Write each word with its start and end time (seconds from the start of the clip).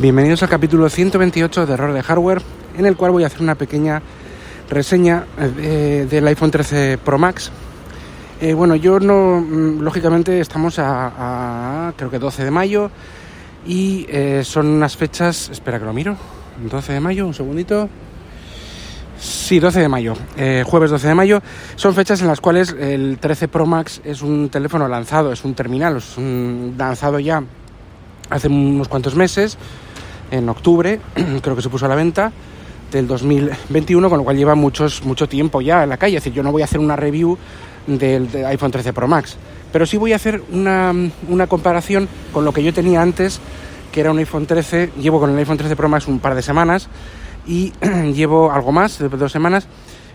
Bienvenidos 0.00 0.42
al 0.42 0.48
capítulo 0.48 0.88
128 0.88 1.66
de 1.66 1.74
Error 1.74 1.92
de 1.92 2.02
Hardware, 2.02 2.40
en 2.78 2.86
el 2.86 2.96
cual 2.96 3.10
voy 3.10 3.22
a 3.22 3.26
hacer 3.26 3.42
una 3.42 3.54
pequeña 3.54 4.00
reseña 4.70 5.26
eh, 5.58 6.06
del 6.08 6.26
iPhone 6.26 6.50
13 6.50 6.96
Pro 7.04 7.18
Max. 7.18 7.52
Eh, 8.40 8.54
bueno, 8.54 8.76
yo 8.76 8.98
no, 8.98 9.42
mm, 9.42 9.82
lógicamente 9.82 10.40
estamos 10.40 10.78
a, 10.78 11.92
creo 11.98 12.10
que 12.10 12.18
12 12.18 12.44
de 12.44 12.50
mayo 12.50 12.90
y 13.66 14.06
eh, 14.08 14.40
son 14.42 14.68
unas 14.68 14.96
fechas, 14.96 15.50
espera 15.50 15.78
que 15.78 15.84
lo 15.84 15.92
miro, 15.92 16.16
12 16.70 16.94
de 16.94 17.00
mayo, 17.00 17.26
un 17.26 17.34
segundito. 17.34 17.90
Sí, 19.20 19.58
12 19.58 19.80
de 19.80 19.88
mayo, 19.88 20.14
jueves 20.64 20.90
12 20.90 21.08
de 21.08 21.14
mayo, 21.14 21.42
son 21.76 21.94
fechas 21.94 22.22
en 22.22 22.26
las 22.26 22.40
cuales 22.40 22.74
el 22.80 23.18
13 23.20 23.48
Pro 23.48 23.66
Max 23.66 24.00
es 24.02 24.22
un 24.22 24.48
teléfono 24.48 24.88
lanzado, 24.88 25.30
es 25.30 25.44
un 25.44 25.52
terminal, 25.52 25.98
es 25.98 26.16
un 26.16 26.74
lanzado 26.78 27.18
ya 27.18 27.42
hace 28.30 28.48
unos 28.48 28.88
cuantos 28.88 29.14
meses 29.14 29.58
en 30.30 30.48
octubre, 30.48 31.00
creo 31.42 31.56
que 31.56 31.62
se 31.62 31.68
puso 31.68 31.86
a 31.86 31.88
la 31.88 31.94
venta 31.94 32.32
del 32.90 33.06
2021, 33.06 34.08
con 34.08 34.18
lo 34.18 34.24
cual 34.24 34.36
lleva 34.36 34.54
muchos, 34.54 35.04
mucho 35.04 35.28
tiempo 35.28 35.60
ya 35.60 35.82
en 35.82 35.88
la 35.88 35.96
calle. 35.96 36.16
Es 36.16 36.24
decir, 36.24 36.36
yo 36.36 36.42
no 36.42 36.52
voy 36.52 36.62
a 36.62 36.64
hacer 36.64 36.80
una 36.80 36.96
review 36.96 37.38
del, 37.86 38.28
iPhone 38.46 38.70
13 38.70 38.92
Pro 38.92 39.08
Max, 39.08 39.36
pero 39.72 39.86
sí 39.86 39.96
voy 39.96 40.12
a 40.12 40.16
hacer 40.16 40.42
una, 40.52 40.92
una, 41.28 41.46
comparación 41.46 42.08
con 42.32 42.44
lo 42.44 42.52
que 42.52 42.62
yo 42.62 42.72
tenía 42.72 43.00
antes, 43.00 43.40
que 43.92 44.00
era 44.00 44.10
un 44.10 44.18
iPhone 44.18 44.46
13. 44.46 44.90
Llevo 45.00 45.20
con 45.20 45.30
el 45.30 45.38
iPhone 45.38 45.56
13 45.56 45.76
Pro 45.76 45.88
Max 45.88 46.08
un 46.08 46.18
par 46.18 46.34
de 46.34 46.42
semanas 46.42 46.88
y 47.46 47.72
llevo 48.14 48.50
algo 48.50 48.72
más, 48.72 48.98
dos 48.98 49.32
semanas, 49.32 49.66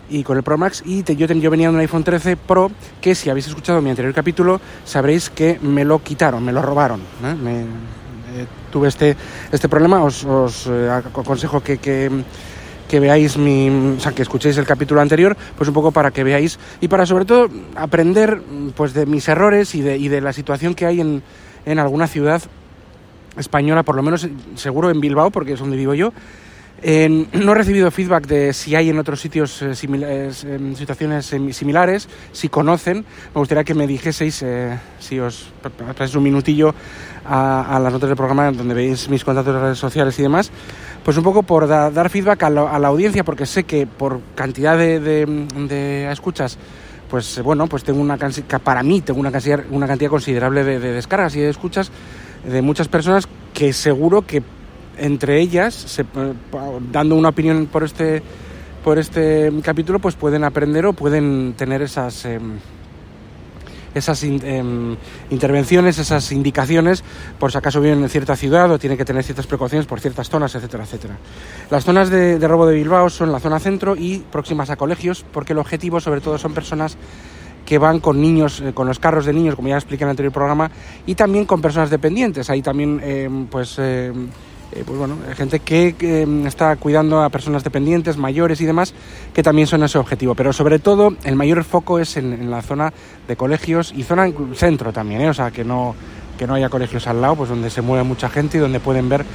y 0.09 0.23
con 0.23 0.37
el 0.37 0.43
Pro 0.43 0.57
Max. 0.57 0.83
Y 0.85 1.03
yo, 1.03 1.27
yo 1.27 1.49
venía 1.49 1.69
de 1.69 1.75
un 1.75 1.79
iPhone 1.79 2.03
13 2.03 2.37
Pro 2.37 2.71
que, 3.01 3.15
si 3.15 3.29
habéis 3.29 3.47
escuchado 3.47 3.81
mi 3.81 3.89
anterior 3.89 4.13
capítulo, 4.13 4.59
sabréis 4.83 5.29
que 5.29 5.59
me 5.61 5.85
lo 5.85 6.01
quitaron, 6.03 6.43
me 6.43 6.51
lo 6.51 6.61
robaron. 6.61 7.01
¿eh? 7.23 7.35
Me, 7.41 7.65
eh, 8.35 8.45
tuve 8.71 8.89
este, 8.89 9.15
este 9.51 9.69
problema, 9.69 10.03
os, 10.03 10.25
eh, 10.67 10.89
aconsejo 10.91 11.61
que, 11.61 11.77
que, 11.77 12.99
veáis 12.99 13.37
mi, 13.37 13.95
o 13.97 13.99
sea, 13.99 14.11
que 14.11 14.21
escuchéis 14.21 14.57
el 14.57 14.65
capítulo 14.65 15.01
anterior, 15.01 15.35
pues 15.57 15.67
un 15.67 15.73
poco 15.73 15.91
para 15.91 16.11
que 16.11 16.23
veáis 16.23 16.59
y 16.79 16.87
para 16.87 17.05
sobre 17.05 17.25
todo 17.25 17.49
aprender 17.75 18.41
pues 18.75 18.93
de 18.93 19.05
mis 19.05 19.27
errores 19.27 19.75
y 19.75 19.81
de, 19.81 19.97
y 19.97 20.07
de 20.07 20.21
la 20.21 20.31
situación 20.31 20.75
que 20.75 20.85
hay 20.85 21.01
en, 21.01 21.21
en 21.65 21.79
alguna 21.79 22.07
ciudad 22.07 22.41
española, 23.37 23.83
por 23.83 23.95
lo 23.95 24.03
menos 24.03 24.27
seguro 24.55 24.89
en 24.89 25.01
Bilbao, 25.01 25.29
porque 25.29 25.53
es 25.53 25.59
donde 25.59 25.77
vivo 25.77 25.93
yo, 25.93 26.13
no 26.83 27.51
he 27.51 27.55
recibido 27.55 27.89
feedback 27.89 28.27
de 28.27 28.53
si 28.53 28.75
hay 28.75 28.89
en 28.89 28.99
otros 28.99 29.19
sitios 29.19 29.61
eh, 29.61 29.73
situaciones 30.75 31.25
similares, 31.25 32.07
si 32.31 32.49
conocen. 32.49 33.05
Me 33.33 33.39
gustaría 33.39 33.63
que 33.63 33.73
me 33.73 33.87
dijeseis, 33.87 34.41
eh, 34.43 34.77
si 34.99 35.19
os 35.19 35.51
pasáis 35.77 36.15
un 36.15 36.23
minutillo 36.23 36.75
a, 37.25 37.79
las 37.81 37.91
notas 37.91 38.09
del 38.09 38.17
programa 38.17 38.51
donde 38.51 38.75
veis 38.75 39.09
mis 39.09 39.23
contactos 39.23 39.55
de 39.55 39.61
redes 39.61 39.79
sociales 39.79 40.17
y 40.19 40.21
demás, 40.21 40.51
pues 41.03 41.17
un 41.17 41.23
poco 41.23 41.43
por 41.43 41.67
dar 41.67 42.09
feedback 42.09 42.43
a 42.43 42.49
la, 42.49 42.87
audiencia, 42.87 43.23
porque 43.23 43.45
sé 43.45 43.63
que 43.63 43.87
por 43.87 44.21
cantidad 44.35 44.77
de, 44.77 46.07
escuchas, 46.11 46.57
pues 47.09 47.41
bueno, 47.41 47.67
pues 47.67 47.83
tengo 47.83 48.01
una 48.01 48.17
para 48.63 48.83
mí 48.83 49.01
tengo 49.01 49.21
cantidad, 49.23 49.63
una 49.71 49.87
cantidad 49.87 50.09
considerable 50.09 50.63
de, 50.63 50.79
de 50.79 50.91
descargas 50.93 51.35
y 51.35 51.39
de 51.39 51.49
escuchas 51.49 51.91
de 52.43 52.61
muchas 52.61 52.87
personas 52.87 53.27
que 53.53 53.73
seguro 53.73 54.21
que 54.21 54.43
entre 54.97 55.39
ellas, 55.39 55.99
eh, 55.99 56.03
dando 56.91 57.15
una 57.15 57.29
opinión 57.29 57.67
por 57.67 57.83
este, 57.83 58.21
por 58.83 58.99
este 58.99 59.51
capítulo, 59.63 59.99
pues 59.99 60.15
pueden 60.15 60.43
aprender 60.43 60.85
o 60.85 60.93
pueden 60.93 61.53
tener 61.57 61.81
esas, 61.81 62.25
em, 62.25 62.59
esas 63.95 64.21
em, 64.23 64.95
intervenciones, 65.31 65.97
esas 65.97 66.31
indicaciones, 66.31 67.03
por 67.39 67.51
si 67.51 67.57
acaso 67.57 67.79
viven 67.81 68.03
en 68.03 68.09
cierta 68.09 68.35
ciudad 68.35 68.69
o 68.69 68.77
tienen 68.77 68.97
que 68.97 69.05
tener 69.05 69.23
ciertas 69.23 69.47
precauciones 69.47 69.87
por 69.87 70.01
ciertas 70.01 70.29
zonas, 70.29 70.53
etcétera, 70.53 70.83
etcétera. 70.83 71.17
Las 71.71 71.85
zonas 71.85 72.09
de, 72.09 72.37
robo 72.45 72.67
de 72.67 72.75
Bilbao 72.75 73.09
son 73.09 73.31
la 73.31 73.39
zona 73.39 73.59
centro 73.59 73.95
y 73.95 74.19
próximas 74.19 74.69
a 74.69 74.75
colegios, 74.75 75.25
porque 75.31 75.53
el 75.53 75.59
objetivo 75.59 75.99
sobre 76.01 76.21
todo 76.21 76.37
son 76.37 76.53
personas 76.53 76.97
que 77.65 77.77
van 77.79 77.99
con 77.99 78.21
niños, 78.21 78.61
eh, 78.61 78.73
con 78.73 78.85
los 78.85 78.99
carros 78.99 79.25
de 79.25 79.33
niños, 79.33 79.55
como 79.55 79.69
ya 79.69 79.75
expliqué 79.77 80.03
en 80.03 80.09
el 80.09 80.11
anterior 80.11 80.33
programa, 80.33 80.69
y 81.07 81.15
también 81.15 81.45
con 81.45 81.61
personas 81.61 81.89
dependientes. 81.89 82.49
Ahí 82.49 82.61
también, 82.61 83.01
em, 83.03 83.47
pues 83.47 83.77
eh, 83.79 84.11
pues 84.83 84.97
bueno, 84.99 85.17
gente 85.35 85.59
que, 85.59 86.25
mm, 86.25 86.47
está 86.47 86.75
cuidando 86.75 87.21
a 87.21 87.29
personas 87.29 87.63
dependientes, 87.63 88.17
mayores 88.17 88.59
y 88.59 88.65
demás, 88.65 88.93
que 89.33 89.41
también 89.41 89.67
son 89.67 89.83
ese 89.83 89.97
objetivo. 89.97 90.35
Pero 90.35 90.51
sobre 90.51 90.79
todo, 90.79 91.15
el 91.23 91.35
mayor 91.35 91.63
foco 91.63 91.99
es 91.99 92.17
en, 92.17 92.51
la 92.51 92.61
zona 92.61 92.91
de 93.27 93.35
colegios 93.35 93.93
y 93.95 94.03
zona 94.03 94.29
centro 94.53 94.91
también, 94.91 95.21
¿eh? 95.21 95.29
o 95.29 95.33
sea, 95.33 95.51
que 95.51 95.63
no, 95.63 95.95
que 96.37 96.45
no 96.45 96.55
haya 96.55 96.69
colegios 96.69 97.07
al 97.07 97.21
lado, 97.21 97.37
pues 97.37 97.49
donde 97.49 97.69
se 97.69 97.81
mueve 97.81 98.03
mucha 98.03 98.29
gente 98.29 98.57
y 98.57 98.59
donde 98.59 98.79
pueden 98.79 99.07
ver 99.07 99.25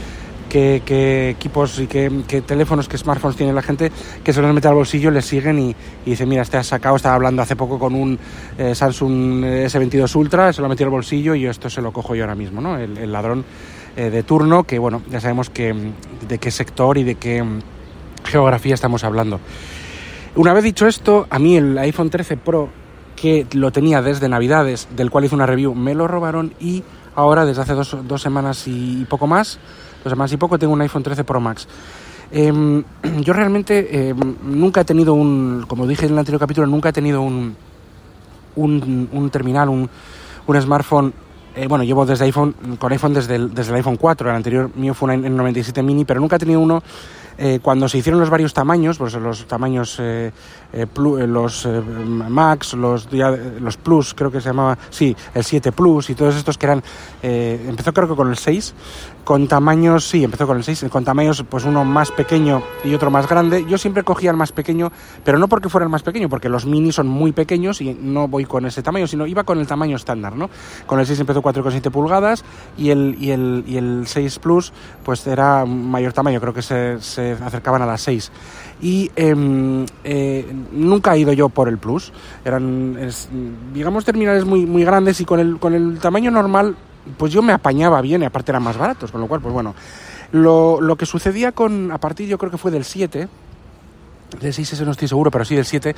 qué, 0.50 1.30
equipos 1.30 1.78
y 1.78 1.86
qué, 1.86 2.42
teléfonos, 2.46 2.88
qué 2.88 2.98
smartphones 2.98 3.36
tiene 3.36 3.52
la 3.52 3.62
gente, 3.62 3.90
que 4.22 4.32
se 4.32 4.42
los 4.42 4.52
mete 4.52 4.68
al 4.68 4.74
bolsillo, 4.74 5.10
les 5.10 5.24
siguen 5.24 5.58
y, 5.58 5.70
y 6.04 6.10
dicen, 6.10 6.28
mira, 6.28 6.42
este 6.42 6.58
ha 6.58 6.64
sacado, 6.64 6.96
estaba 6.96 7.14
hablando 7.14 7.40
hace 7.40 7.56
poco 7.56 7.78
con 7.78 7.94
un 7.94 8.18
eh, 8.58 8.74
Samsung 8.74 9.44
S22 9.44 10.14
Ultra, 10.16 10.52
se 10.52 10.60
lo 10.60 10.66
ha 10.66 10.68
metido 10.68 10.86
al 10.86 10.92
bolsillo 10.92 11.34
y 11.34 11.46
esto 11.46 11.70
se 11.70 11.80
lo 11.80 11.92
cojo 11.92 12.14
yo 12.14 12.24
ahora 12.24 12.34
mismo, 12.34 12.60
¿no? 12.60 12.76
el 12.76 13.12
ladrón 13.12 13.44
eh, 13.96 14.10
de 14.10 14.22
turno, 14.22 14.64
que 14.64 14.78
bueno, 14.78 15.02
ya 15.10 15.20
sabemos 15.20 15.50
que, 15.50 15.92
de 16.28 16.38
qué 16.38 16.50
sector 16.50 16.98
y 16.98 17.04
de 17.04 17.16
qué 17.16 17.44
geografía 18.24 18.74
estamos 18.74 19.04
hablando. 19.04 19.40
Una 20.36 20.52
vez 20.52 20.64
dicho 20.64 20.86
esto, 20.86 21.26
a 21.28 21.38
mí 21.38 21.56
el 21.56 21.76
iPhone 21.78 22.08
13 22.08 22.36
Pro, 22.36 22.68
que 23.16 23.46
lo 23.52 23.72
tenía 23.72 24.00
desde 24.00 24.28
Navidades, 24.28 24.88
del 24.94 25.10
cual 25.10 25.24
hice 25.24 25.34
una 25.34 25.46
review, 25.46 25.74
me 25.74 25.94
lo 25.94 26.06
robaron 26.06 26.54
y 26.60 26.84
ahora 27.16 27.44
desde 27.44 27.62
hace 27.62 27.74
dos, 27.74 27.96
dos 28.06 28.22
semanas 28.22 28.64
y 28.66 29.04
poco 29.06 29.26
más, 29.26 29.58
dos 30.04 30.10
semanas 30.10 30.32
y 30.32 30.36
poco, 30.36 30.58
tengo 30.58 30.72
un 30.72 30.80
iPhone 30.82 31.02
13 31.02 31.24
Pro 31.24 31.40
Max. 31.40 31.66
Em, 32.30 32.84
yo 33.20 33.32
realmente 33.32 34.08
em, 34.10 34.36
nunca 34.42 34.82
he 34.82 34.84
tenido 34.84 35.14
un, 35.14 35.64
como 35.66 35.86
dije 35.86 36.06
en 36.06 36.12
el 36.12 36.18
anterior 36.18 36.40
capítulo, 36.40 36.66
nunca 36.66 36.90
he 36.90 36.92
tenido 36.92 37.22
un, 37.22 37.56
un, 38.56 39.08
un 39.12 39.30
terminal, 39.30 39.68
un, 39.68 39.90
un 40.46 40.62
smartphone 40.62 41.12
eh, 41.56 41.66
bueno, 41.66 41.84
llevo 41.84 42.06
desde 42.06 42.24
iPhone, 42.24 42.54
con 42.78 42.92
iPhone 42.92 43.14
desde 43.14 43.36
el, 43.36 43.54
desde 43.54 43.70
el 43.70 43.76
iPhone 43.76 43.96
4, 43.96 44.30
el 44.30 44.36
anterior 44.36 44.70
mío 44.76 44.94
fue 44.94 45.14
un 45.14 45.36
97 45.36 45.82
mini, 45.82 46.04
pero 46.04 46.20
nunca 46.20 46.36
he 46.36 46.38
tenido 46.38 46.60
uno. 46.60 46.82
Eh, 47.42 47.58
cuando 47.62 47.88
se 47.88 47.96
hicieron 47.96 48.20
los 48.20 48.28
varios 48.28 48.52
tamaños, 48.52 48.98
pues 48.98 49.14
los 49.14 49.46
tamaños, 49.46 49.96
eh, 49.98 50.30
eh, 50.74 50.86
los 50.94 51.66
Max, 52.28 52.74
los, 52.74 53.08
los 53.10 53.76
Plus, 53.78 54.12
creo 54.12 54.30
que 54.30 54.42
se 54.42 54.50
llamaba, 54.50 54.76
sí, 54.90 55.16
el 55.34 55.42
7 55.42 55.72
Plus 55.72 56.10
y 56.10 56.14
todos 56.14 56.36
estos 56.36 56.58
que 56.58 56.66
eran, 56.66 56.82
empezó 57.22 57.94
creo 57.94 58.08
que 58.08 58.14
con 58.14 58.28
el 58.28 58.36
6, 58.36 58.74
con 59.24 59.46
tamaños, 59.48 60.08
sí, 60.08 60.24
empezó 60.24 60.46
con 60.46 60.56
el 60.56 60.64
6, 60.64 60.86
con 60.90 61.04
tamaños 61.04 61.44
pues 61.48 61.64
uno 61.64 61.84
más 61.84 62.10
pequeño 62.10 62.62
y 62.84 62.94
otro 62.94 63.10
más 63.10 63.28
grande. 63.28 63.64
Yo 63.68 63.78
siempre 63.78 64.02
cogía 64.02 64.30
el 64.30 64.36
más 64.36 64.52
pequeño, 64.52 64.90
pero 65.24 65.38
no 65.38 65.48
porque 65.48 65.68
fuera 65.68 65.84
el 65.84 65.90
más 65.90 66.02
pequeño, 66.02 66.28
porque 66.28 66.48
los 66.48 66.66
mini 66.66 66.92
son 66.92 67.06
muy 67.06 67.32
pequeños 67.32 67.80
y 67.80 67.94
no 67.94 68.28
voy 68.28 68.44
con 68.44 68.66
ese 68.66 68.82
tamaño, 68.82 69.06
sino 69.06 69.26
iba 69.26 69.44
con 69.44 69.58
el 69.58 69.66
tamaño 69.66 69.96
estándar, 69.96 70.36
¿no? 70.36 70.50
Con 70.86 71.00
el 71.00 71.06
6 71.06 71.20
empezó 71.20 71.42
4,7 71.42 71.90
pulgadas 71.90 72.44
y 72.76 72.90
el, 72.90 73.16
y, 73.20 73.30
el, 73.30 73.64
y 73.66 73.76
el 73.76 74.04
6 74.06 74.38
Plus 74.38 74.72
pues 75.04 75.26
era 75.26 75.64
mayor 75.64 76.12
tamaño, 76.12 76.40
creo 76.40 76.54
que 76.54 76.62
se, 76.62 77.00
se 77.00 77.32
acercaban 77.32 77.82
a 77.82 77.86
las 77.86 78.00
6. 78.02 78.30
Y 78.82 79.10
em, 79.14 79.84
eh, 80.04 80.46
nunca 80.72 81.14
he 81.14 81.18
ido 81.18 81.32
yo 81.32 81.48
por 81.48 81.68
el 81.68 81.78
Plus. 81.78 82.12
Eran, 82.44 82.96
digamos, 83.74 84.04
terminales 84.04 84.44
muy, 84.44 84.64
muy 84.66 84.84
grandes 84.84 85.20
y 85.20 85.24
con 85.24 85.40
el, 85.40 85.58
con 85.58 85.74
el 85.74 85.98
tamaño 85.98 86.30
normal, 86.30 86.76
pues 87.16 87.32
yo 87.32 87.42
me 87.42 87.52
apañaba 87.52 88.00
bien 88.00 88.22
y 88.22 88.24
aparte 88.24 88.52
eran 88.52 88.62
más 88.62 88.76
baratos. 88.76 89.10
Con 89.10 89.20
lo 89.20 89.26
cual, 89.26 89.40
pues 89.40 89.52
bueno, 89.52 89.74
lo, 90.32 90.80
lo 90.80 90.96
que 90.96 91.06
sucedía 91.06 91.52
con, 91.52 91.92
a 91.92 91.98
partir 91.98 92.28
yo 92.28 92.38
creo 92.38 92.50
que 92.50 92.58
fue 92.58 92.70
del 92.70 92.84
7, 92.84 93.28
del 94.40 94.54
6 94.54 94.72
ese 94.72 94.84
no 94.84 94.92
estoy 94.92 95.08
seguro, 95.08 95.30
pero 95.30 95.44
sí 95.44 95.56
del 95.56 95.64
7, 95.64 95.94